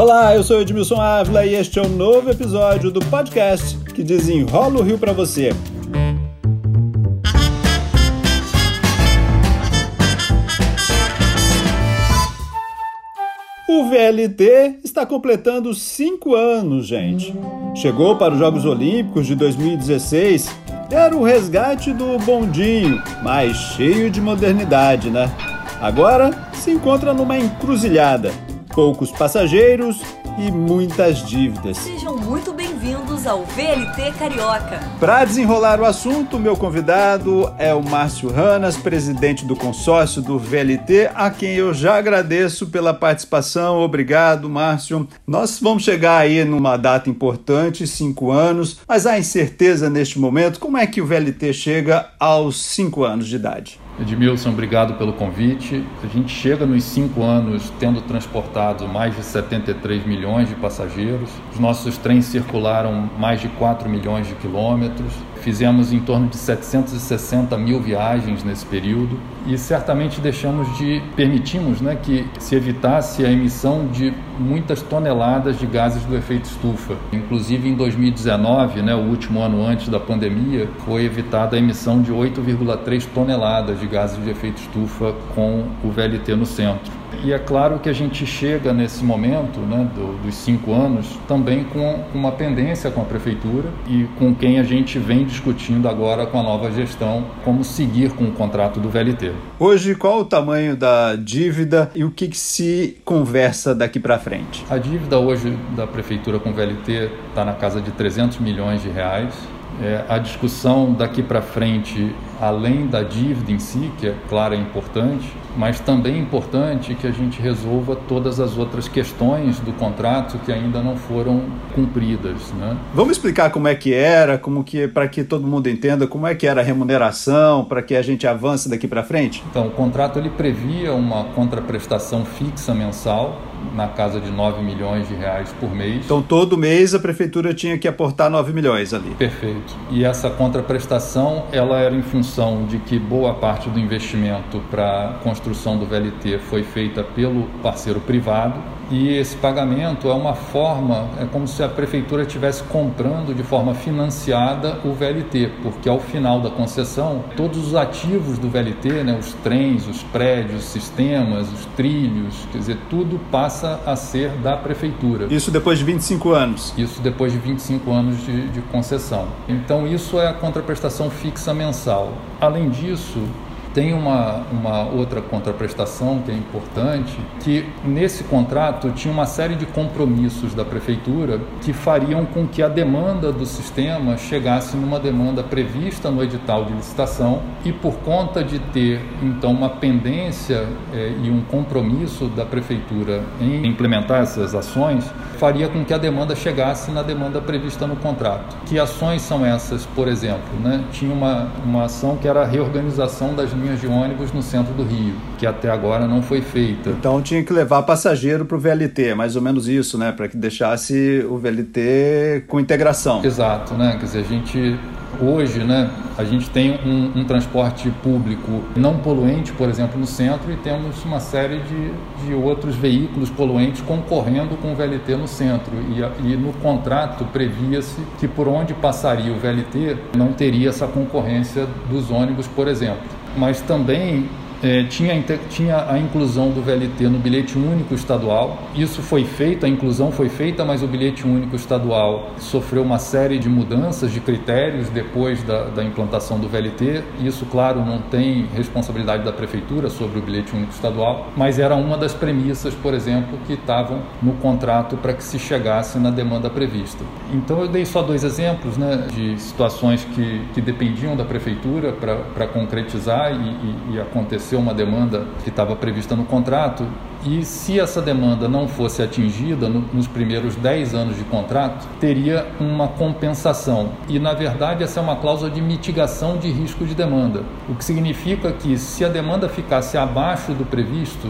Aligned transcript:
Olá, 0.00 0.32
eu 0.32 0.44
sou 0.44 0.60
Edmilson 0.60 1.00
Ávila 1.00 1.44
e 1.44 1.56
este 1.56 1.80
é 1.80 1.82
um 1.82 1.88
novo 1.88 2.30
episódio 2.30 2.88
do 2.88 3.00
podcast 3.06 3.76
que 3.92 4.04
desenrola 4.04 4.78
o 4.78 4.82
Rio 4.84 4.96
para 4.96 5.12
você. 5.12 5.50
O 13.68 13.90
VLT 13.90 14.78
está 14.84 15.04
completando 15.04 15.74
cinco 15.74 16.36
anos, 16.36 16.86
gente. 16.86 17.34
Chegou 17.74 18.14
para 18.14 18.34
os 18.34 18.38
Jogos 18.38 18.64
Olímpicos 18.64 19.26
de 19.26 19.34
2016. 19.34 20.48
Era 20.92 21.16
o 21.16 21.24
resgate 21.24 21.92
do 21.92 22.16
bondinho, 22.20 23.02
mas 23.24 23.56
cheio 23.74 24.08
de 24.12 24.20
modernidade, 24.20 25.10
né? 25.10 25.28
Agora 25.80 26.30
se 26.52 26.70
encontra 26.70 27.12
numa 27.12 27.36
encruzilhada. 27.36 28.30
Poucos 28.78 29.10
passageiros 29.10 30.00
e 30.38 30.52
muitas 30.52 31.26
dívidas. 31.26 31.78
Sejam 31.78 32.16
muito 32.16 32.52
bem-vindos 32.52 33.26
ao 33.26 33.44
VLT 33.44 34.12
Carioca. 34.16 34.78
Para 35.00 35.24
desenrolar 35.24 35.80
o 35.80 35.84
assunto, 35.84 36.38
meu 36.38 36.56
convidado 36.56 37.52
é 37.58 37.74
o 37.74 37.82
Márcio 37.82 38.30
Ranas, 38.30 38.76
presidente 38.76 39.44
do 39.44 39.56
consórcio 39.56 40.22
do 40.22 40.38
VLT, 40.38 41.10
a 41.12 41.28
quem 41.28 41.56
eu 41.56 41.74
já 41.74 41.96
agradeço 41.96 42.68
pela 42.68 42.94
participação. 42.94 43.80
Obrigado, 43.80 44.48
Márcio. 44.48 45.08
Nós 45.26 45.58
vamos 45.60 45.82
chegar 45.82 46.18
aí 46.18 46.44
numa 46.44 46.76
data 46.76 47.10
importante, 47.10 47.84
cinco 47.84 48.30
anos, 48.30 48.78
mas 48.86 49.06
há 49.06 49.18
incerteza 49.18 49.90
neste 49.90 50.20
momento. 50.20 50.60
Como 50.60 50.78
é 50.78 50.86
que 50.86 51.00
o 51.00 51.06
VLT 51.06 51.52
chega 51.52 52.10
aos 52.16 52.64
cinco 52.64 53.02
anos 53.02 53.26
de 53.26 53.34
idade? 53.34 53.80
Edmilson, 54.00 54.50
obrigado 54.50 54.94
pelo 54.94 55.12
convite. 55.12 55.84
A 56.04 56.06
gente 56.06 56.32
chega 56.32 56.64
nos 56.64 56.84
cinco 56.84 57.24
anos 57.24 57.72
tendo 57.80 58.00
transportado 58.00 58.86
mais 58.86 59.16
de 59.16 59.24
73 59.24 60.06
milhões 60.06 60.48
de 60.48 60.54
passageiros. 60.54 61.28
Os 61.52 61.58
nossos 61.58 61.98
trens 61.98 62.26
circularam 62.26 63.10
mais 63.18 63.40
de 63.40 63.48
4 63.48 63.88
milhões 63.88 64.28
de 64.28 64.34
quilômetros. 64.36 65.12
Fizemos 65.48 65.94
em 65.94 66.00
torno 66.00 66.28
de 66.28 66.36
760 66.36 67.56
mil 67.56 67.80
viagens 67.80 68.44
nesse 68.44 68.66
período 68.66 69.18
e 69.46 69.56
certamente 69.56 70.20
deixamos 70.20 70.76
de 70.76 71.02
permitimos, 71.16 71.80
né, 71.80 71.96
que 71.96 72.26
se 72.38 72.54
evitasse 72.54 73.24
a 73.24 73.32
emissão 73.32 73.86
de 73.86 74.12
muitas 74.38 74.82
toneladas 74.82 75.58
de 75.58 75.64
gases 75.64 76.04
do 76.04 76.14
efeito 76.14 76.44
estufa. 76.44 76.96
Inclusive 77.10 77.66
em 77.66 77.74
2019, 77.74 78.82
né, 78.82 78.94
o 78.94 78.98
último 78.98 79.40
ano 79.40 79.66
antes 79.66 79.88
da 79.88 79.98
pandemia, 79.98 80.68
foi 80.84 81.06
evitada 81.06 81.56
a 81.56 81.58
emissão 81.58 82.02
de 82.02 82.12
8,3 82.12 83.06
toneladas 83.14 83.80
de 83.80 83.86
gases 83.86 84.22
de 84.22 84.28
efeito 84.28 84.60
estufa 84.60 85.14
com 85.34 85.64
o 85.82 85.90
VLT 85.90 86.36
no 86.36 86.44
centro. 86.44 86.98
E 87.24 87.32
é 87.32 87.38
claro 87.38 87.78
que 87.78 87.88
a 87.88 87.92
gente 87.92 88.24
chega 88.26 88.72
nesse 88.72 89.02
momento, 89.02 89.58
né, 89.60 89.88
do, 89.94 90.22
dos 90.22 90.34
cinco 90.36 90.72
anos, 90.72 91.18
também 91.26 91.64
com 91.64 92.04
uma 92.14 92.30
pendência 92.30 92.90
com 92.90 93.00
a 93.00 93.04
prefeitura 93.04 93.70
e 93.88 94.06
com 94.18 94.32
quem 94.34 94.60
a 94.60 94.62
gente 94.62 94.98
vem 94.98 95.24
discutindo 95.24 95.37
agora 95.88 96.26
com 96.26 96.38
a 96.38 96.42
nova 96.42 96.70
gestão 96.70 97.24
como 97.44 97.64
seguir 97.64 98.12
com 98.12 98.24
o 98.24 98.32
contrato 98.32 98.80
do 98.80 98.88
VLT. 98.88 99.32
Hoje, 99.58 99.94
qual 99.94 100.20
o 100.20 100.24
tamanho 100.24 100.76
da 100.76 101.16
dívida 101.16 101.90
e 101.94 102.04
o 102.04 102.10
que, 102.10 102.28
que 102.28 102.38
se 102.38 102.96
conversa 103.04 103.74
daqui 103.74 104.00
para 104.00 104.18
frente? 104.18 104.64
A 104.70 104.78
dívida 104.78 105.18
hoje 105.18 105.56
da 105.76 105.86
prefeitura 105.86 106.38
com 106.38 106.50
o 106.50 106.52
VLT 106.52 107.10
está 107.28 107.44
na 107.44 107.52
casa 107.52 107.80
de 107.80 107.90
300 107.90 108.38
milhões 108.38 108.82
de 108.82 108.88
reais. 108.88 109.34
É, 109.80 110.04
a 110.08 110.18
discussão 110.18 110.92
daqui 110.92 111.22
para 111.22 111.40
frente, 111.40 112.14
além 112.40 112.86
da 112.86 113.02
dívida 113.02 113.52
em 113.52 113.58
si, 113.58 113.90
que 113.98 114.08
é 114.08 114.14
claro 114.28 114.54
é 114.54 114.56
importante, 114.56 115.32
mas 115.56 115.80
também 115.80 116.14
é 116.14 116.18
importante 116.18 116.94
que 116.94 117.06
a 117.06 117.10
gente 117.10 117.40
resolva 117.40 117.96
todas 117.96 118.40
as 118.40 118.56
outras 118.56 118.88
questões 118.88 119.58
do 119.60 119.72
contrato 119.72 120.38
que 120.38 120.52
ainda 120.52 120.80
não 120.80 120.96
foram 120.96 121.42
cumpridas. 121.74 122.52
Né? 122.52 122.76
Vamos 122.94 123.12
explicar 123.12 123.50
como 123.50 123.68
é 123.68 123.74
que 123.74 123.92
era, 123.94 124.38
como 124.38 124.62
que 124.64 124.88
para 124.88 125.08
que 125.08 125.24
todo 125.24 125.46
mundo 125.46 125.68
entenda 125.68 126.06
como 126.06 126.26
é 126.26 126.34
que 126.34 126.46
era 126.46 126.60
a 126.60 126.64
remuneração, 126.64 127.64
para 127.64 127.82
que 127.82 127.94
a 127.94 128.02
gente 128.02 128.26
avance 128.26 128.68
daqui 128.68 128.86
para 128.86 129.02
frente. 129.02 129.42
Então, 129.50 129.66
o 129.66 129.70
contrato 129.70 130.18
ele 130.18 130.30
previa 130.30 130.92
uma 130.92 131.24
contraprestação 131.24 132.24
fixa 132.24 132.74
mensal 132.74 133.40
na 133.74 133.88
casa 133.88 134.20
de 134.20 134.30
9 134.30 134.62
milhões 134.62 135.08
de 135.08 135.14
reais 135.14 135.54
por 135.60 135.74
mês. 135.74 136.04
Então, 136.04 136.22
todo 136.22 136.56
mês 136.56 136.94
a 136.94 136.98
prefeitura 136.98 137.54
tinha 137.54 137.78
que 137.78 137.86
aportar 137.86 138.30
9 138.30 138.52
milhões 138.52 138.92
ali. 138.94 139.10
Perfeito. 139.10 139.76
E 139.90 140.04
essa 140.04 140.30
contraprestação, 140.30 141.44
ela 141.52 141.78
era 141.78 141.94
em 141.94 142.02
função 142.02 142.66
de 142.66 142.78
que 142.78 142.98
boa 142.98 143.34
parte 143.34 143.68
do 143.68 143.78
investimento 143.78 144.60
para 144.70 145.10
a 145.10 145.12
construção 145.22 145.76
do 145.78 145.86
VLT 145.86 146.38
foi 146.38 146.62
feita 146.62 147.02
pelo 147.02 147.44
parceiro 147.62 148.00
privado 148.00 148.77
e 148.90 149.08
esse 149.16 149.36
pagamento 149.36 150.08
é 150.08 150.14
uma 150.14 150.34
forma, 150.34 151.08
é 151.20 151.26
como 151.26 151.46
se 151.46 151.62
a 151.62 151.68
prefeitura 151.68 152.22
estivesse 152.22 152.62
comprando 152.64 153.34
de 153.34 153.42
forma 153.42 153.74
financiada 153.74 154.78
o 154.84 154.92
VLT, 154.92 155.52
porque 155.62 155.88
ao 155.88 156.00
final 156.00 156.40
da 156.40 156.50
concessão, 156.50 157.24
todos 157.36 157.68
os 157.68 157.74
ativos 157.74 158.38
do 158.38 158.48
VLT, 158.48 159.04
né, 159.04 159.16
os 159.18 159.34
trens, 159.34 159.86
os 159.86 160.02
prédios, 160.02 160.64
os 160.64 160.68
sistemas, 160.70 161.52
os 161.52 161.64
trilhos, 161.76 162.46
quer 162.50 162.58
dizer, 162.58 162.78
tudo 162.88 163.20
passa 163.30 163.80
a 163.84 163.94
ser 163.94 164.30
da 164.42 164.56
prefeitura. 164.56 165.26
Isso 165.30 165.50
depois 165.50 165.78
de 165.78 165.84
25 165.84 166.30
anos? 166.30 166.74
Isso 166.76 167.00
depois 167.00 167.32
de 167.32 167.38
25 167.38 167.90
anos 167.90 168.24
de, 168.24 168.48
de 168.48 168.60
concessão. 168.62 169.28
Então, 169.48 169.86
isso 169.86 170.18
é 170.18 170.28
a 170.28 170.32
contraprestação 170.32 171.10
fixa 171.10 171.52
mensal. 171.52 172.12
Além 172.40 172.70
disso, 172.70 173.20
tem 173.74 173.92
uma, 173.92 174.42
uma 174.50 174.84
outra 174.84 175.20
contraprestação 175.20 176.20
que 176.24 176.30
é 176.30 176.34
importante, 176.34 177.16
que 177.40 177.66
nesse 177.84 178.24
contrato 178.24 178.90
tinha 178.92 179.12
uma 179.12 179.26
série 179.26 179.54
de 179.54 179.66
compromissos 179.66 180.54
da 180.54 180.64
prefeitura 180.64 181.40
que 181.62 181.72
fariam 181.72 182.24
com 182.24 182.46
que 182.46 182.62
a 182.62 182.68
demanda 182.68 183.32
do 183.32 183.46
sistema 183.46 184.16
chegasse 184.16 184.76
numa 184.76 184.98
demanda 184.98 185.42
prevista 185.42 186.10
no 186.10 186.22
edital 186.22 186.64
de 186.64 186.72
licitação 186.72 187.42
e 187.64 187.72
por 187.72 187.94
conta 187.98 188.42
de 188.42 188.58
ter 188.58 189.00
então 189.22 189.52
uma 189.52 189.68
pendência 189.68 190.66
eh, 190.92 191.12
e 191.22 191.30
um 191.30 191.40
compromisso 191.42 192.26
da 192.26 192.44
prefeitura 192.44 193.22
em 193.40 193.66
implementar 193.66 194.22
essas 194.22 194.54
ações, 194.54 195.04
faria 195.38 195.68
com 195.68 195.84
que 195.84 195.94
a 195.94 195.98
demanda 195.98 196.34
chegasse 196.34 196.90
na 196.90 197.02
demanda 197.02 197.40
prevista 197.40 197.86
no 197.86 197.96
contrato. 197.96 198.56
Que 198.66 198.78
ações 198.78 199.22
são 199.22 199.44
essas, 199.44 199.86
por 199.86 200.08
exemplo? 200.08 200.58
Né? 200.62 200.84
Tinha 200.92 201.12
uma, 201.12 201.48
uma 201.64 201.84
ação 201.84 202.16
que 202.16 202.26
era 202.26 202.42
a 202.42 202.44
reorganização 202.44 203.34
das 203.34 203.52
linhas 203.52 203.67
de 203.76 203.86
ônibus 203.86 204.32
no 204.32 204.42
centro 204.42 204.72
do 204.74 204.82
Rio, 204.82 205.14
que 205.38 205.46
até 205.46 205.70
agora 205.70 206.06
não 206.06 206.22
foi 206.22 206.40
feita. 206.40 206.90
Então 206.90 207.20
tinha 207.22 207.42
que 207.42 207.52
levar 207.52 207.82
passageiro 207.82 208.44
para 208.44 208.56
o 208.56 208.60
VLT, 208.60 209.14
mais 209.14 209.36
ou 209.36 209.42
menos 209.42 209.68
isso, 209.68 209.98
né? 209.98 210.12
Para 210.12 210.28
que 210.28 210.36
deixasse 210.36 211.24
o 211.28 211.36
VLT 211.36 212.44
com 212.46 212.60
integração. 212.60 213.24
Exato, 213.24 213.74
né? 213.74 213.96
Quer 213.98 214.06
dizer, 214.06 214.18
a 214.20 214.22
gente 214.22 214.78
hoje, 215.20 215.60
né, 215.60 215.90
a 216.16 216.24
gente 216.24 216.48
tem 216.50 216.78
um, 216.84 217.20
um, 217.20 217.24
transporte 217.24 217.90
público 218.02 218.62
não 218.76 218.98
poluente, 218.98 219.52
por 219.52 219.68
exemplo, 219.68 219.98
no 219.98 220.06
centro, 220.06 220.52
e 220.52 220.56
temos 220.56 221.04
uma 221.04 221.20
série 221.20 221.60
de, 221.60 222.26
de 222.26 222.34
outros 222.34 222.74
veículos 222.74 223.30
poluentes 223.30 223.80
concorrendo 223.82 224.56
com 224.56 224.72
o 224.72 224.76
VLT 224.76 225.16
no 225.16 225.26
centro. 225.26 225.72
E, 225.76 226.32
e 226.32 226.36
no 226.36 226.52
contrato 226.54 227.24
previa-se 227.32 228.00
que 228.18 228.28
por 228.28 228.48
onde 228.48 228.74
passaria 228.74 229.32
o 229.32 229.36
VLT 229.36 229.96
não 230.16 230.32
teria 230.32 230.68
essa 230.68 230.86
concorrência 230.86 231.66
dos 231.90 232.10
ônibus, 232.10 232.46
por 232.46 232.68
exemplo 232.68 233.17
mas 233.38 233.60
também 233.60 234.28
é, 234.62 234.82
tinha, 234.84 235.22
tinha 235.48 235.86
a 235.88 235.98
inclusão 235.98 236.50
do 236.50 236.60
VLT 236.60 237.08
no 237.08 237.18
bilhete 237.18 237.56
único 237.56 237.94
estadual. 237.94 238.58
Isso 238.74 239.02
foi 239.02 239.24
feito, 239.24 239.64
a 239.64 239.68
inclusão 239.68 240.10
foi 240.10 240.28
feita, 240.28 240.64
mas 240.64 240.82
o 240.82 240.86
bilhete 240.86 241.26
único 241.26 241.54
estadual 241.54 242.32
sofreu 242.38 242.82
uma 242.82 242.98
série 242.98 243.38
de 243.38 243.48
mudanças 243.48 244.12
de 244.12 244.20
critérios 244.20 244.88
depois 244.88 245.42
da, 245.42 245.64
da 245.64 245.84
implantação 245.84 246.38
do 246.38 246.48
VLT. 246.48 247.02
Isso, 247.20 247.46
claro, 247.46 247.84
não 247.84 247.98
tem 247.98 248.46
responsabilidade 248.54 249.24
da 249.24 249.32
prefeitura 249.32 249.88
sobre 249.88 250.18
o 250.18 250.22
bilhete 250.22 250.54
único 250.54 250.72
estadual, 250.72 251.28
mas 251.36 251.58
era 251.58 251.76
uma 251.76 251.96
das 251.96 252.14
premissas, 252.14 252.74
por 252.74 252.94
exemplo, 252.94 253.38
que 253.46 253.52
estavam 253.52 254.00
no 254.22 254.32
contrato 254.34 254.96
para 254.96 255.12
que 255.12 255.22
se 255.22 255.38
chegasse 255.38 255.98
na 255.98 256.10
demanda 256.10 256.50
prevista. 256.50 257.04
Então, 257.32 257.60
eu 257.60 257.68
dei 257.68 257.84
só 257.84 258.02
dois 258.02 258.24
exemplos 258.24 258.76
né, 258.76 259.06
de 259.14 259.38
situações 259.38 260.04
que, 260.14 260.42
que 260.52 260.60
dependiam 260.60 261.16
da 261.16 261.24
prefeitura 261.24 261.92
para 261.92 262.46
concretizar 262.48 263.32
e, 263.32 263.92
e, 263.92 263.94
e 263.94 264.00
acontecer 264.00 264.47
acontecer 264.48 264.56
uma 264.56 264.72
demanda 264.72 265.26
que 265.44 265.50
estava 265.50 265.76
prevista 265.76 266.16
no 266.16 266.24
contrato 266.24 266.86
e 267.26 267.44
se 267.44 267.78
essa 267.78 268.00
demanda 268.00 268.48
não 268.48 268.66
fosse 268.66 269.02
atingida 269.02 269.68
no, 269.68 269.80
nos 269.92 270.06
primeiros 270.06 270.54
10 270.56 270.94
anos 270.94 271.16
de 271.16 271.24
contrato, 271.24 271.86
teria 272.00 272.46
uma 272.58 272.88
compensação. 272.88 273.90
E, 274.08 274.18
na 274.18 274.32
verdade, 274.32 274.84
essa 274.84 275.00
é 275.00 275.02
uma 275.02 275.16
cláusula 275.16 275.50
de 275.50 275.60
mitigação 275.60 276.38
de 276.38 276.50
risco 276.50 276.86
de 276.86 276.94
demanda, 276.94 277.42
o 277.68 277.74
que 277.74 277.84
significa 277.84 278.52
que, 278.52 278.78
se 278.78 279.04
a 279.04 279.08
demanda 279.08 279.48
ficasse 279.48 279.98
abaixo 279.98 280.52
do 280.52 280.64
previsto, 280.64 281.28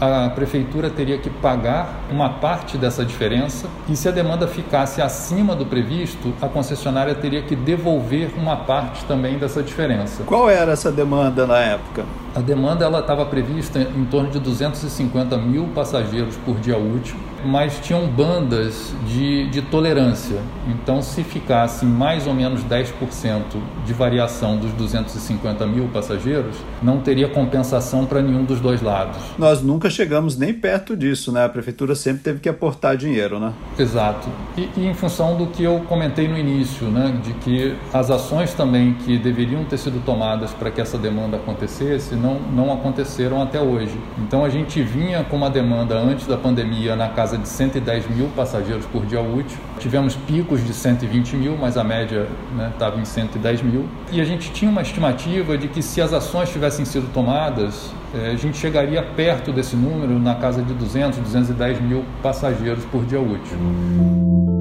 a 0.00 0.30
prefeitura 0.30 0.88
teria 0.88 1.18
que 1.18 1.28
pagar 1.28 2.00
uma 2.10 2.30
parte 2.30 2.78
dessa 2.78 3.04
diferença 3.04 3.68
e 3.88 3.94
se 3.94 4.08
a 4.08 4.10
demanda 4.10 4.48
ficasse 4.48 5.02
acima 5.02 5.54
do 5.54 5.66
previsto, 5.66 6.32
a 6.40 6.48
concessionária 6.48 7.14
teria 7.14 7.42
que 7.42 7.54
devolver 7.54 8.30
uma 8.36 8.56
parte 8.56 9.04
também 9.04 9.38
dessa 9.38 9.62
diferença. 9.62 10.22
Qual 10.24 10.48
era 10.48 10.72
essa 10.72 10.90
demanda 10.90 11.46
na 11.46 11.58
época? 11.58 12.04
A 12.34 12.40
demanda 12.40 12.84
ela 12.84 13.00
estava 13.00 13.26
prevista 13.26 13.78
em 13.80 14.04
torno 14.06 14.30
de 14.30 14.38
250 14.38 15.36
mil 15.36 15.68
passageiros 15.74 16.36
por 16.36 16.58
dia 16.58 16.78
útil 16.78 17.16
mas 17.44 17.78
tinham 17.80 18.06
bandas 18.06 18.94
de, 19.06 19.48
de 19.50 19.62
tolerância. 19.62 20.38
Então, 20.68 21.02
se 21.02 21.22
ficasse 21.22 21.84
mais 21.84 22.26
ou 22.26 22.34
menos 22.34 22.62
10% 22.64 23.42
de 23.84 23.92
variação 23.92 24.56
dos 24.56 24.72
250 24.72 25.66
mil 25.66 25.88
passageiros, 25.88 26.56
não 26.82 27.00
teria 27.00 27.28
compensação 27.28 28.06
para 28.06 28.22
nenhum 28.22 28.44
dos 28.44 28.60
dois 28.60 28.82
lados. 28.82 29.16
Nós 29.38 29.62
nunca 29.62 29.90
chegamos 29.90 30.36
nem 30.36 30.52
perto 30.52 30.96
disso, 30.96 31.32
né? 31.32 31.44
A 31.44 31.48
prefeitura 31.48 31.94
sempre 31.94 32.22
teve 32.22 32.40
que 32.40 32.48
aportar 32.48 32.96
dinheiro, 32.96 33.38
né? 33.38 33.52
Exato. 33.78 34.28
E, 34.56 34.68
e 34.76 34.86
em 34.86 34.94
função 34.94 35.36
do 35.36 35.46
que 35.46 35.62
eu 35.62 35.80
comentei 35.88 36.28
no 36.28 36.38
início, 36.38 36.86
né, 36.88 37.18
de 37.22 37.32
que 37.34 37.76
as 37.92 38.10
ações 38.10 38.54
também 38.54 38.94
que 38.94 39.18
deveriam 39.18 39.64
ter 39.64 39.78
sido 39.78 40.04
tomadas 40.04 40.52
para 40.52 40.70
que 40.70 40.80
essa 40.80 40.98
demanda 40.98 41.36
acontecesse 41.36 42.14
não, 42.14 42.38
não 42.40 42.72
aconteceram 42.72 43.42
até 43.42 43.60
hoje. 43.60 43.98
Então 44.18 44.44
a 44.44 44.48
gente 44.48 44.82
vinha 44.82 45.24
com 45.24 45.36
uma 45.36 45.50
demanda 45.50 45.96
antes 45.96 46.26
da 46.26 46.36
pandemia 46.36 46.96
na 46.96 47.08
casa 47.08 47.29
de 47.36 47.48
110 47.48 48.08
mil 48.10 48.28
passageiros 48.36 48.84
por 48.86 49.04
dia 49.06 49.20
útil. 49.20 49.58
Tivemos 49.78 50.14
picos 50.14 50.64
de 50.64 50.72
120 50.72 51.36
mil, 51.36 51.56
mas 51.56 51.76
a 51.76 51.84
média 51.84 52.26
estava 52.72 52.96
né, 52.96 53.02
em 53.02 53.04
110 53.04 53.62
mil. 53.62 53.88
E 54.12 54.20
a 54.20 54.24
gente 54.24 54.50
tinha 54.52 54.70
uma 54.70 54.82
estimativa 54.82 55.56
de 55.56 55.68
que 55.68 55.82
se 55.82 56.00
as 56.00 56.12
ações 56.12 56.50
tivessem 56.50 56.84
sido 56.84 57.12
tomadas, 57.12 57.90
eh, 58.14 58.32
a 58.32 58.36
gente 58.36 58.56
chegaria 58.56 59.02
perto 59.02 59.52
desse 59.52 59.76
número, 59.76 60.18
na 60.18 60.34
casa 60.34 60.62
de 60.62 60.74
200, 60.74 61.18
210 61.18 61.80
mil 61.80 62.04
passageiros 62.22 62.84
por 62.86 63.04
dia 63.04 63.20
útil. 63.20 64.59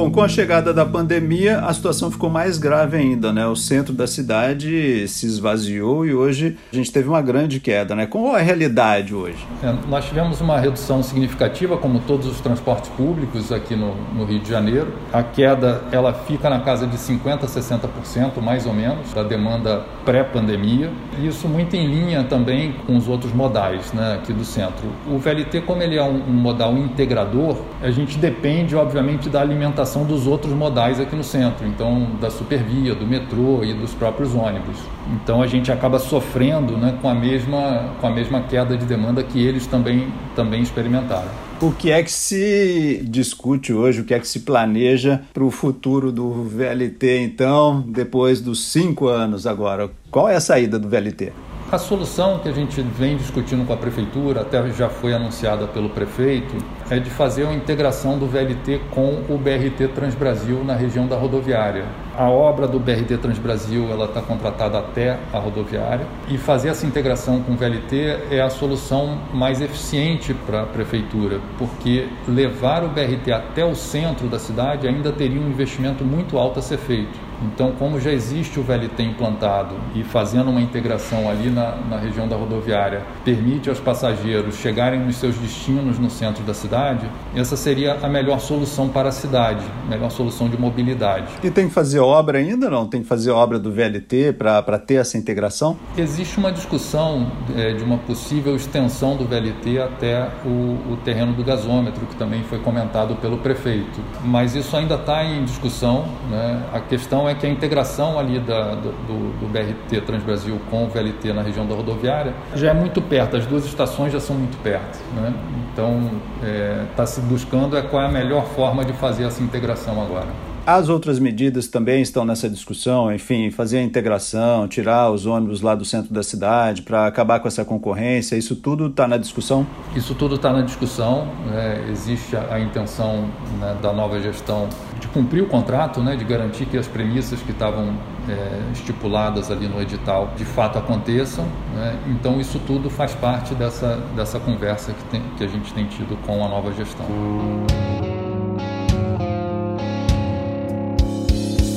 Bom, 0.00 0.10
com 0.10 0.22
a 0.22 0.28
chegada 0.28 0.72
da 0.72 0.86
pandemia, 0.86 1.58
a 1.58 1.74
situação 1.74 2.10
ficou 2.10 2.30
mais 2.30 2.56
grave 2.56 2.96
ainda, 2.96 3.34
né? 3.34 3.46
O 3.46 3.54
centro 3.54 3.92
da 3.92 4.06
cidade 4.06 5.06
se 5.06 5.26
esvaziou 5.26 6.06
e 6.06 6.14
hoje 6.14 6.56
a 6.72 6.74
gente 6.74 6.90
teve 6.90 7.06
uma 7.06 7.20
grande 7.20 7.60
queda, 7.60 7.94
né? 7.94 8.06
Qual 8.06 8.34
é 8.34 8.40
a 8.40 8.42
realidade 8.42 9.14
hoje? 9.14 9.46
É, 9.62 9.74
nós 9.90 10.06
tivemos 10.06 10.40
uma 10.40 10.58
redução 10.58 11.02
significativa, 11.02 11.76
como 11.76 12.00
todos 12.00 12.26
os 12.26 12.40
transportes 12.40 12.88
públicos 12.96 13.52
aqui 13.52 13.76
no, 13.76 13.94
no 14.14 14.24
Rio 14.24 14.40
de 14.40 14.48
Janeiro. 14.48 14.90
A 15.12 15.22
queda, 15.22 15.82
ela 15.92 16.14
fica 16.14 16.48
na 16.48 16.60
casa 16.60 16.86
de 16.86 16.96
50% 16.96 17.44
a 17.44 17.46
60%, 17.46 18.40
mais 18.40 18.64
ou 18.64 18.72
menos, 18.72 19.12
da 19.12 19.22
demanda 19.22 19.84
pré-pandemia. 20.06 20.90
Isso 21.22 21.46
muito 21.46 21.76
em 21.76 21.86
linha 21.86 22.24
também 22.24 22.72
com 22.86 22.96
os 22.96 23.06
outros 23.06 23.34
modais, 23.34 23.92
né? 23.92 24.14
Aqui 24.14 24.32
do 24.32 24.46
centro. 24.46 24.88
O 25.06 25.18
VLT, 25.18 25.60
como 25.60 25.82
ele 25.82 25.98
é 25.98 26.02
um, 26.02 26.22
um 26.26 26.32
modal 26.32 26.74
integrador, 26.78 27.58
a 27.82 27.90
gente 27.90 28.16
depende, 28.16 28.74
obviamente, 28.74 29.28
da 29.28 29.42
alimentação 29.42 29.89
dos 30.04 30.26
outros 30.26 30.52
modais 30.52 31.00
aqui 31.00 31.14
no 31.14 31.24
centro, 31.24 31.66
então 31.66 32.16
da 32.20 32.30
supervia, 32.30 32.94
do 32.94 33.06
metrô 33.06 33.62
e 33.64 33.74
dos 33.74 33.92
próprios 33.92 34.34
ônibus. 34.34 34.76
Então 35.14 35.42
a 35.42 35.46
gente 35.46 35.70
acaba 35.70 35.98
sofrendo 35.98 36.76
né, 36.76 36.98
com, 37.02 37.08
a 37.08 37.14
mesma, 37.14 37.90
com 38.00 38.06
a 38.06 38.10
mesma 38.10 38.42
queda 38.42 38.76
de 38.76 38.84
demanda 38.84 39.22
que 39.22 39.44
eles 39.44 39.66
também, 39.66 40.12
também 40.34 40.62
experimentaram. 40.62 41.28
O 41.60 41.72
que 41.72 41.90
é 41.90 42.02
que 42.02 42.10
se 42.10 43.04
discute 43.04 43.72
hoje, 43.72 44.00
o 44.00 44.04
que 44.04 44.14
é 44.14 44.18
que 44.18 44.26
se 44.26 44.40
planeja 44.40 45.20
para 45.34 45.44
o 45.44 45.50
futuro 45.50 46.10
do 46.10 46.44
VLT, 46.44 47.18
então, 47.20 47.84
depois 47.86 48.40
dos 48.40 48.72
cinco 48.72 49.08
anos 49.08 49.46
agora? 49.46 49.90
Qual 50.10 50.26
é 50.26 50.36
a 50.36 50.40
saída 50.40 50.78
do 50.78 50.88
VLT? 50.88 51.32
A 51.70 51.78
solução 51.78 52.38
que 52.38 52.48
a 52.48 52.52
gente 52.52 52.80
vem 52.80 53.16
discutindo 53.16 53.64
com 53.64 53.72
a 53.72 53.76
prefeitura, 53.76 54.40
até 54.40 54.72
já 54.72 54.88
foi 54.88 55.12
anunciada 55.12 55.68
pelo 55.68 55.90
prefeito, 55.90 56.56
é 56.90 56.98
de 56.98 57.08
fazer 57.08 57.44
uma 57.44 57.54
integração 57.54 58.18
do 58.18 58.26
VLT 58.26 58.80
com 58.90 59.22
o 59.28 59.38
BRT 59.38 59.88
Transbrasil 59.94 60.64
na 60.64 60.74
região 60.74 61.06
da 61.06 61.16
rodoviária. 61.16 61.84
A 62.16 62.28
obra 62.28 62.66
do 62.66 62.80
BRT 62.80 63.16
Transbrasil 63.18 63.86
está 64.04 64.20
contratada 64.20 64.78
até 64.78 65.16
a 65.32 65.38
rodoviária 65.38 66.04
e 66.28 66.36
fazer 66.36 66.70
essa 66.70 66.84
integração 66.84 67.40
com 67.42 67.52
o 67.52 67.56
VLT 67.56 68.18
é 68.30 68.40
a 68.40 68.50
solução 68.50 69.18
mais 69.32 69.60
eficiente 69.60 70.34
para 70.34 70.62
a 70.62 70.66
prefeitura, 70.66 71.40
porque 71.56 72.08
levar 72.26 72.82
o 72.82 72.88
BRT 72.88 73.32
até 73.32 73.64
o 73.64 73.76
centro 73.76 74.26
da 74.26 74.38
cidade 74.38 74.88
ainda 74.88 75.12
teria 75.12 75.40
um 75.40 75.48
investimento 75.48 76.04
muito 76.04 76.36
alto 76.36 76.58
a 76.58 76.62
ser 76.62 76.78
feito. 76.78 77.29
Então, 77.42 77.72
como 77.72 78.00
já 78.00 78.12
existe 78.12 78.60
o 78.60 78.62
VLT 78.62 79.02
implantado 79.02 79.74
e 79.94 80.02
fazendo 80.02 80.50
uma 80.50 80.60
integração 80.60 81.28
ali 81.28 81.50
na, 81.50 81.76
na 81.76 81.96
região 81.96 82.28
da 82.28 82.36
rodoviária, 82.36 83.02
permite 83.24 83.68
aos 83.68 83.80
passageiros 83.80 84.56
chegarem 84.56 85.00
nos 85.00 85.16
seus 85.16 85.36
destinos 85.36 85.98
no 85.98 86.10
centro 86.10 86.42
da 86.44 86.54
cidade, 86.54 87.08
essa 87.34 87.56
seria 87.56 87.94
a 88.02 88.08
melhor 88.08 88.40
solução 88.40 88.88
para 88.88 89.08
a 89.08 89.12
cidade, 89.12 89.64
melhor 89.88 90.10
solução 90.10 90.48
de 90.48 90.58
mobilidade. 90.58 91.28
E 91.42 91.50
tem 91.50 91.68
que 91.68 91.74
fazer 91.74 92.00
obra 92.00 92.38
ainda 92.38 92.68
não? 92.68 92.86
Tem 92.86 93.02
que 93.02 93.08
fazer 93.08 93.30
obra 93.30 93.58
do 93.58 93.72
VLT 93.72 94.34
para 94.34 94.78
ter 94.78 94.94
essa 94.94 95.16
integração? 95.16 95.76
Existe 95.96 96.38
uma 96.38 96.52
discussão 96.52 97.30
é, 97.56 97.72
de 97.72 97.82
uma 97.82 97.98
possível 97.98 98.54
extensão 98.54 99.16
do 99.16 99.24
VLT 99.24 99.80
até 99.80 100.28
o, 100.44 100.92
o 100.92 100.98
terreno 101.04 101.32
do 101.32 101.42
gasômetro, 101.42 102.06
que 102.06 102.16
também 102.16 102.42
foi 102.44 102.58
comentado 102.58 103.16
pelo 103.16 103.38
prefeito. 103.38 104.00
Mas 104.24 104.54
isso 104.54 104.76
ainda 104.76 104.94
está 104.94 105.24
em 105.24 105.44
discussão. 105.44 106.04
Né? 106.30 106.62
A 106.72 106.80
questão 106.80 107.28
é 107.28 107.29
é 107.30 107.34
que 107.34 107.46
a 107.46 107.48
integração 107.48 108.18
ali 108.18 108.38
da, 108.38 108.74
do, 108.74 108.92
do, 109.38 109.48
BRT 109.48 110.00
Transbrasil 110.02 110.60
com 110.70 110.84
o 110.84 110.88
VLT 110.88 111.32
na 111.32 111.42
região 111.42 111.66
da 111.66 111.74
rodoviária 111.74 112.34
já 112.54 112.70
é 112.70 112.74
muito 112.74 113.00
perto, 113.00 113.36
as 113.36 113.46
duas 113.46 113.64
estações 113.64 114.12
já 114.12 114.20
são 114.20 114.36
muito 114.36 114.60
perto. 114.62 114.98
Né? 115.14 115.32
Então, 115.72 116.10
está 116.36 116.46
é, 116.46 116.84
tá 116.96 117.06
se 117.06 117.20
buscando 117.20 117.76
é 117.76 117.82
qual 117.82 118.02
é 118.02 118.06
a 118.06 118.10
melhor 118.10 118.44
forma 118.46 118.84
de 118.84 118.92
fazer 118.94 119.24
essa 119.24 119.42
integração 119.42 120.00
agora. 120.02 120.28
As 120.66 120.88
outras 120.88 121.18
medidas 121.18 121.66
também 121.68 122.02
estão 122.02 122.24
nessa 122.24 122.48
discussão, 122.48 123.12
enfim, 123.12 123.50
fazer 123.50 123.78
a 123.78 123.82
integração, 123.82 124.68
tirar 124.68 125.10
os 125.10 125.24
ônibus 125.24 125.62
lá 125.62 125.74
do 125.74 125.84
centro 125.84 126.12
da 126.12 126.22
cidade 126.22 126.82
para 126.82 127.06
acabar 127.06 127.40
com 127.40 127.48
essa 127.48 127.64
concorrência, 127.64 128.36
isso 128.36 128.54
tudo 128.54 128.88
está 128.88 129.08
na 129.08 129.16
discussão? 129.16 129.66
Isso 129.96 130.14
tudo 130.14 130.34
está 130.34 130.52
na 130.52 130.60
discussão, 130.60 131.26
né? 131.46 131.86
existe 131.90 132.36
a, 132.36 132.54
a 132.54 132.60
intenção 132.60 133.24
né, 133.58 133.76
da 133.80 133.92
nova 133.92 134.20
gestão 134.20 134.68
de 135.00 135.08
cumprir 135.08 135.42
o 135.42 135.46
contrato, 135.46 136.02
né, 136.02 136.14
de 136.14 136.24
garantir 136.24 136.66
que 136.66 136.76
as 136.76 136.86
premissas 136.86 137.40
que 137.40 137.52
estavam 137.52 137.96
é, 138.28 138.72
estipuladas 138.72 139.50
ali 139.50 139.66
no 139.66 139.80
edital 139.80 140.32
de 140.36 140.44
fato 140.44 140.78
aconteçam. 140.78 141.46
Né? 141.74 141.98
Então, 142.08 142.38
isso 142.38 142.60
tudo 142.66 142.90
faz 142.90 143.14
parte 143.14 143.54
dessa, 143.54 143.96
dessa 144.14 144.38
conversa 144.38 144.92
que, 144.92 145.04
tem, 145.04 145.22
que 145.38 145.44
a 145.44 145.48
gente 145.48 145.72
tem 145.72 145.86
tido 145.86 146.16
com 146.26 146.44
a 146.44 146.48
nova 146.48 146.70
gestão. 146.72 147.06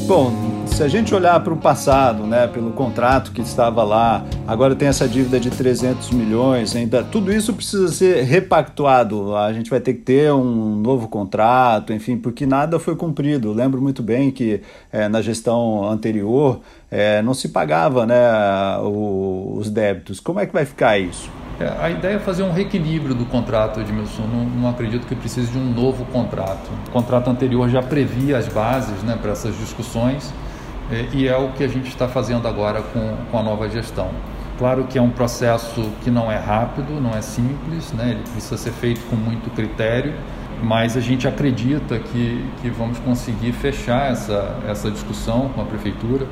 Bom, 0.06 0.34
se 0.68 0.84
a 0.84 0.88
gente 0.90 1.16
olhar 1.16 1.40
para 1.40 1.54
o 1.54 1.58
passado, 1.58 2.28
né, 2.28 2.46
pelo 2.46 2.72
contrato 2.72 3.32
que 3.32 3.42
estava 3.42 3.84
lá, 3.84 4.26
agora 4.46 4.76
tem 4.76 4.90
essa 4.90 5.08
dívida 5.08 5.40
de 5.40 5.50
300 5.50 6.12
milhões, 6.12 6.76
ainda 6.76 7.02
tudo 7.04 7.32
isso 7.32 7.54
precisa 7.54 7.88
ser 7.88 8.24
repactuado. 8.24 9.34
A 9.34 9.54
gente 9.54 9.70
vai 9.70 9.80
ter 9.80 9.94
que 9.94 10.02
ter 10.02 10.34
um 10.34 10.76
novo 10.76 11.08
contrato, 11.08 11.94
enfim, 11.94 12.18
porque 12.18 12.46
nada 12.46 12.80
foi 12.80 12.98
cumprido. 12.98 13.50
Eu 13.50 13.54
lembro 13.54 13.82
muito 13.82 14.04
bem 14.04 14.30
que 14.30 14.62
é, 14.92 15.08
na 15.08 15.22
gestão 15.22 15.90
anterior 15.90 16.60
é, 16.92 17.22
não 17.22 17.34
se 17.34 17.48
pagava, 17.50 18.06
né, 18.06 18.78
o, 18.80 19.56
os 19.58 19.70
débitos. 19.70 20.20
Como 20.20 20.40
é 20.40 20.46
que 20.46 20.52
vai 20.52 20.66
ficar 20.66 21.00
isso? 21.00 21.30
É, 21.60 21.72
a 21.80 21.90
ideia 21.90 22.16
é 22.16 22.20
fazer 22.20 22.44
um 22.44 22.52
reequilíbrio 22.52 23.14
do 23.14 23.26
contrato, 23.26 23.80
Edmilson. 23.80 24.24
Não, 24.24 24.46
não 24.46 24.70
acredito 24.70 25.06
que 25.06 25.16
precise 25.16 25.52
de 25.52 25.58
um 25.58 25.72
novo 25.72 26.06
contrato. 26.06 26.70
O 26.88 26.92
contrato 26.92 27.30
anterior 27.30 27.70
já 27.70 27.82
previa 27.82 28.38
as 28.38 28.48
bases 28.48 29.04
né, 29.04 29.18
para 29.22 29.32
essas 29.32 29.58
discussões 29.58 30.34
é, 30.92 31.08
e 31.14 31.28
é 31.28 31.38
o 31.38 31.50
que 31.50 31.64
a 31.64 31.68
gente 31.68 31.88
está 31.88 32.08
fazendo 32.08 32.48
agora 32.48 32.82
com, 32.82 33.16
com 33.32 33.38
a 33.38 33.44
nova 33.44 33.70
gestão. 33.70 34.10
Claro 34.58 34.86
que 34.86 34.98
é 34.98 35.02
um 35.02 35.10
processo 35.10 35.90
que 36.04 36.12
não 36.12 36.32
é 36.32 36.38
rápido, 36.38 37.02
não 37.02 37.16
é 37.16 37.22
simples, 37.22 37.92
né? 37.92 38.12
ele 38.12 38.22
precisa 38.32 38.58
ser 38.58 38.72
feito 38.72 39.02
com 39.10 39.16
muito 39.16 39.50
critério, 39.56 40.14
mas 40.62 40.96
a 40.96 41.02
gente 41.02 41.28
acredita 41.28 41.98
que, 41.98 42.46
que 42.62 42.70
vamos 42.70 43.00
conseguir 43.00 43.52
fechar 43.52 44.12
essa, 44.12 44.58
essa 44.68 44.92
discussão 44.92 45.50
com 45.50 45.62
a 45.62 45.66
Prefeitura 45.66 46.28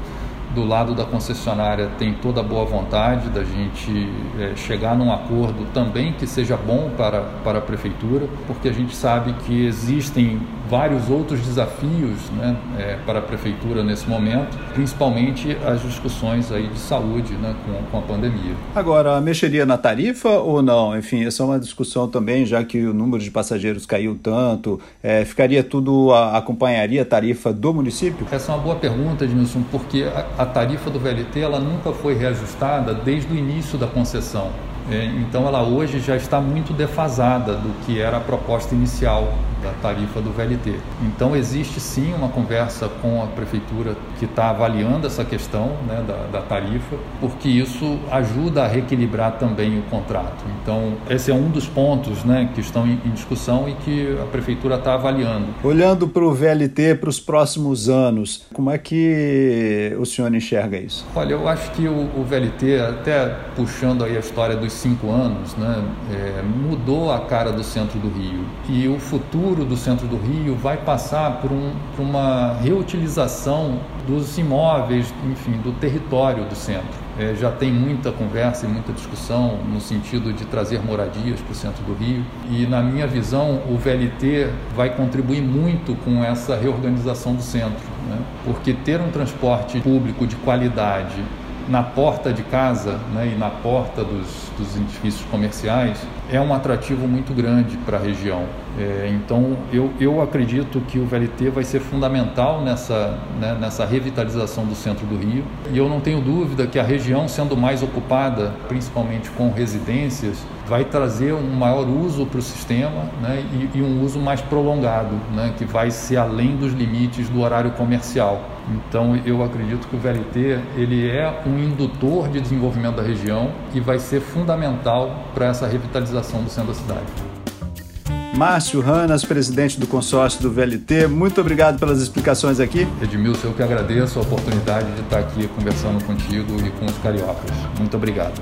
do 0.54 0.66
lado 0.66 0.94
da 0.94 1.06
concessionária 1.06 1.90
tem 1.98 2.14
toda 2.14 2.42
a 2.42 2.44
boa 2.44 2.66
vontade 2.66 3.30
da 3.30 3.44
gente 3.44 4.10
é, 4.40 4.56
chegar 4.56 4.96
num 4.96 5.12
acordo 5.12 5.66
também 5.74 6.14
que 6.14 6.28
seja 6.28 6.58
bom 6.58 6.92
para, 6.98 7.22
para 7.44 7.60
a 7.60 7.62
prefeitura, 7.62 8.28
porque 8.48 8.70
a 8.70 8.74
gente 8.74 8.96
sabe 8.96 9.34
que 9.46 9.66
existem 9.66 10.42
vários 10.72 11.10
outros 11.10 11.42
desafios 11.42 12.30
né, 12.38 12.56
é, 12.80 12.98
para 13.06 13.20
a 13.20 13.22
prefeitura 13.22 13.84
nesse 13.84 14.08
momento, 14.08 14.58
principalmente 14.74 15.58
as 15.66 15.82
discussões 15.82 16.50
aí 16.50 16.68
de 16.68 16.80
saúde 16.80 17.34
né, 17.34 17.54
com, 17.66 17.92
com 17.92 17.98
a 17.98 18.02
pandemia. 18.02 18.56
Agora, 18.74 19.20
mexeria 19.20 19.66
na 19.66 19.78
tarifa 19.78 20.30
ou 20.30 20.62
não? 20.62 20.98
Enfim, 20.98 21.26
essa 21.26 21.44
é 21.44 21.46
uma 21.46 21.60
discussão 21.60 22.08
também, 22.08 22.46
já 22.46 22.64
que 22.64 22.86
o 22.86 22.94
número 22.94 23.22
de 23.22 23.30
passageiros 23.30 23.86
caiu 23.86 24.18
tanto, 24.24 24.80
é, 25.04 25.26
ficaria 25.26 25.62
tudo, 25.62 26.14
a, 26.14 26.38
acompanharia 26.38 27.02
a 27.02 27.06
tarifa 27.06 27.52
do 27.52 27.74
município? 27.74 28.26
Essa 28.32 28.54
é 28.54 28.56
uma 28.56 28.64
boa 28.64 28.76
pergunta, 28.78 29.26
Edmilson, 29.26 29.64
porque 29.70 30.04
a, 30.04 30.44
a 30.44 30.46
tarifa 30.46 30.90
do 30.90 30.98
VLT 31.02 31.38
ela 31.38 31.60
nunca 31.60 31.92
foi 31.92 32.16
reajustada 32.16 32.94
desde 32.94 33.34
o 33.34 33.36
início 33.36 33.78
da 33.78 33.88
concessão. 33.88 34.50
É, 34.90 35.06
então 35.06 35.46
ela 35.46 35.64
hoje 35.64 36.00
já 36.00 36.16
está 36.16 36.40
muito 36.40 36.72
defasada 36.72 37.56
do 37.56 37.70
que 37.86 38.00
era 38.00 38.18
a 38.18 38.20
proposta 38.22 38.74
inicial 38.74 39.34
da 39.62 39.72
tarifa 39.82 40.22
do 40.22 40.32
VLT. 40.32 40.76
Então 41.04 41.36
existe 41.36 41.80
sim 41.80 42.14
uma 42.14 42.30
conversa 42.30 42.90
com 43.02 43.24
a 43.24 43.28
prefeitura 43.28 43.96
que 44.20 44.26
está 44.26 44.50
avaliando 44.50 45.08
essa 45.08 45.24
questão 45.24 45.72
né, 45.88 46.04
da, 46.08 46.40
da, 46.40 46.42
tarifa, 46.42 46.98
porque 47.20 47.48
isso 47.48 48.00
ajuda 48.12 48.64
a 48.64 48.68
reequilibrar 48.68 49.34
também 49.34 49.80
o 49.80 49.84
contrato. 49.84 50.44
Então 50.62 50.94
esse 51.10 51.32
é 51.32 51.34
um 51.34 51.50
dos 51.50 51.68
pontos 51.68 52.24
né, 52.24 52.50
que 52.54 52.62
estão 52.62 52.88
em, 52.88 53.00
em 53.06 53.12
discussão 53.12 53.70
e 53.70 53.74
que 53.74 54.18
a 54.22 54.26
prefeitura 54.26 54.76
está 54.76 54.96
avaliando. 54.96 55.48
Olhando 55.64 56.08
para 56.08 56.24
o 56.24 56.34
VLT 56.34 56.96
para 56.96 57.10
os 57.10 57.20
próximos 57.20 57.90
anos, 57.90 58.46
como 58.54 58.70
é 58.70 58.78
que 58.78 59.96
o 60.00 60.06
senhor 60.06 60.34
enxerga 60.34 60.78
isso? 60.78 61.06
Olha, 61.16 61.34
eu 61.34 61.48
acho 61.48 61.72
que 61.72 61.88
o, 61.88 62.10
o 62.18 62.24
VLT, 62.24 62.80
até 62.80 63.36
puxando 63.56 64.04
aí 64.04 64.16
a 64.16 64.20
história 64.20 64.56
dos 64.56 64.74
cinco 64.74 65.10
anos, 65.10 65.56
né, 65.56 65.84
é, 66.12 66.42
mudou 66.42 67.12
a 67.12 67.20
cara 67.22 67.52
do 67.52 67.64
centro 67.64 68.00
do 68.00 68.10
Rio. 68.10 68.46
E 68.70 68.88
o 68.88 69.00
futuro 69.52 69.66
do 69.66 69.76
centro 69.76 70.08
do 70.08 70.16
Rio 70.16 70.56
vai 70.56 70.78
passar 70.78 71.42
por, 71.42 71.52
um, 71.52 71.72
por 71.96 72.04
uma 72.04 72.54
reutilização 72.62 73.80
dos 74.08 74.38
imóveis, 74.38 75.14
enfim, 75.30 75.58
do 75.62 75.74
território 75.74 76.46
do 76.46 76.56
centro. 76.56 77.02
É, 77.20 77.36
já 77.36 77.52
tem 77.52 77.70
muita 77.70 78.14
conversa 78.14 78.66
e 78.66 78.70
muita 78.70 78.94
discussão 78.94 79.58
no 79.58 79.82
sentido 79.82 80.32
de 80.32 80.46
trazer 80.46 80.82
moradias 80.82 81.42
para 81.42 81.52
o 81.52 81.56
centro 81.56 81.84
do 81.84 81.94
Rio. 81.94 82.24
E, 82.50 82.66
na 82.66 82.82
minha 82.82 83.06
visão, 83.06 83.62
o 83.70 83.78
VLT 83.78 84.50
vai 84.74 84.90
contribuir 84.90 85.42
muito 85.42 85.96
com 86.06 86.24
essa 86.24 86.56
reorganização 86.56 87.36
do 87.36 87.42
centro, 87.42 87.84
né? 88.10 88.20
porque 88.46 88.74
ter 88.74 89.02
um 89.02 89.12
transporte 89.12 89.82
público 89.82 90.26
de 90.26 90.38
qualidade 90.38 91.22
na 91.72 91.82
porta 91.82 92.34
de 92.34 92.44
casa 92.44 93.00
né, 93.14 93.32
e 93.34 93.40
na 93.40 93.50
porta 93.50 94.04
dos, 94.04 94.52
dos 94.58 94.76
edifícios 94.76 95.26
comerciais 95.32 96.06
é 96.30 96.40
um 96.40 96.54
atrativo 96.54 97.08
muito 97.08 97.34
grande 97.34 97.78
para 97.78 97.98
a 97.98 98.00
região. 98.00 98.44
É, 98.78 99.10
então, 99.10 99.58
eu, 99.72 99.90
eu 99.98 100.22
acredito 100.22 100.82
que 100.82 101.00
o 101.00 101.06
VLT 101.06 101.50
vai 101.50 101.64
ser 101.64 101.80
fundamental 101.80 102.62
nessa, 102.62 103.18
né, 103.40 103.58
nessa 103.60 103.86
revitalização 103.86 104.66
do 104.66 104.76
centro 104.76 105.06
do 105.06 105.16
Rio. 105.16 105.46
E 105.72 105.78
eu 105.78 105.88
não 105.88 106.02
tenho 106.02 106.20
dúvida 106.20 106.68
que 106.68 106.78
a 106.78 106.84
região, 106.84 107.28
sendo 107.30 107.56
mais 107.56 107.82
ocupada, 107.82 108.54
principalmente 108.68 109.30
com 109.32 109.50
residências, 109.50 110.46
vai 110.72 110.86
trazer 110.86 111.34
um 111.34 111.54
maior 111.54 111.86
uso 111.86 112.26
para 112.26 112.40
o 112.40 112.42
sistema 112.42 113.04
né, 113.22 113.44
e, 113.52 113.78
e, 113.78 113.82
um 113.82 114.02
uso 114.02 114.18
mais 114.18 114.40
prolongado, 114.40 115.14
né, 115.36 115.54
que 115.58 115.66
vai 115.66 115.92
ser 115.92 116.16
além 116.16 116.56
dos 116.56 116.72
limites 116.72 117.28
do 117.28 117.42
horário 117.42 117.72
comercial. 117.72 118.42
Então, 118.70 119.20
eu 119.26 119.44
acredito 119.44 119.86
que 119.86 119.98
o 119.98 120.00
VLT 120.00 120.62
ele 120.78 121.10
é 121.10 121.42
um 121.46 121.60
indutor 121.60 122.30
de 122.30 122.40
desenvolvimento 122.40 122.96
da 122.96 123.04
região 123.04 123.52
e 123.74 123.82
vai 123.82 124.00
ser 124.00 124.22
fundamental 124.22 125.26
para 125.34 125.48
essa 125.48 125.68
revitalização 125.68 126.42
do 126.42 126.50
centro 126.50 126.72
da 126.72 126.80
cidade. 126.80 127.06
Márcio 128.34 128.80
Ranas, 128.80 129.26
presidente 129.26 129.78
do 129.78 129.86
consórcio 129.86 130.42
do 130.42 130.50
VLT, 130.50 131.06
muito 131.08 131.42
obrigado 131.42 131.80
pelas 131.80 132.02
explicações 132.02 132.62
aqui. 132.62 132.88
Edmilson, 133.02 133.50
eu 133.50 133.54
que 133.54 133.62
agradeço 133.62 134.20
a 134.20 134.22
oportunidade 134.22 134.90
de 134.94 135.02
estar 135.02 135.20
aqui 135.20 135.50
conversando 135.50 136.02
contigo 136.06 136.66
e 136.66 136.70
com 136.70 136.86
os 136.86 136.98
cariocas. 137.00 137.52
Muito 137.78 137.98
obrigado. 137.98 138.42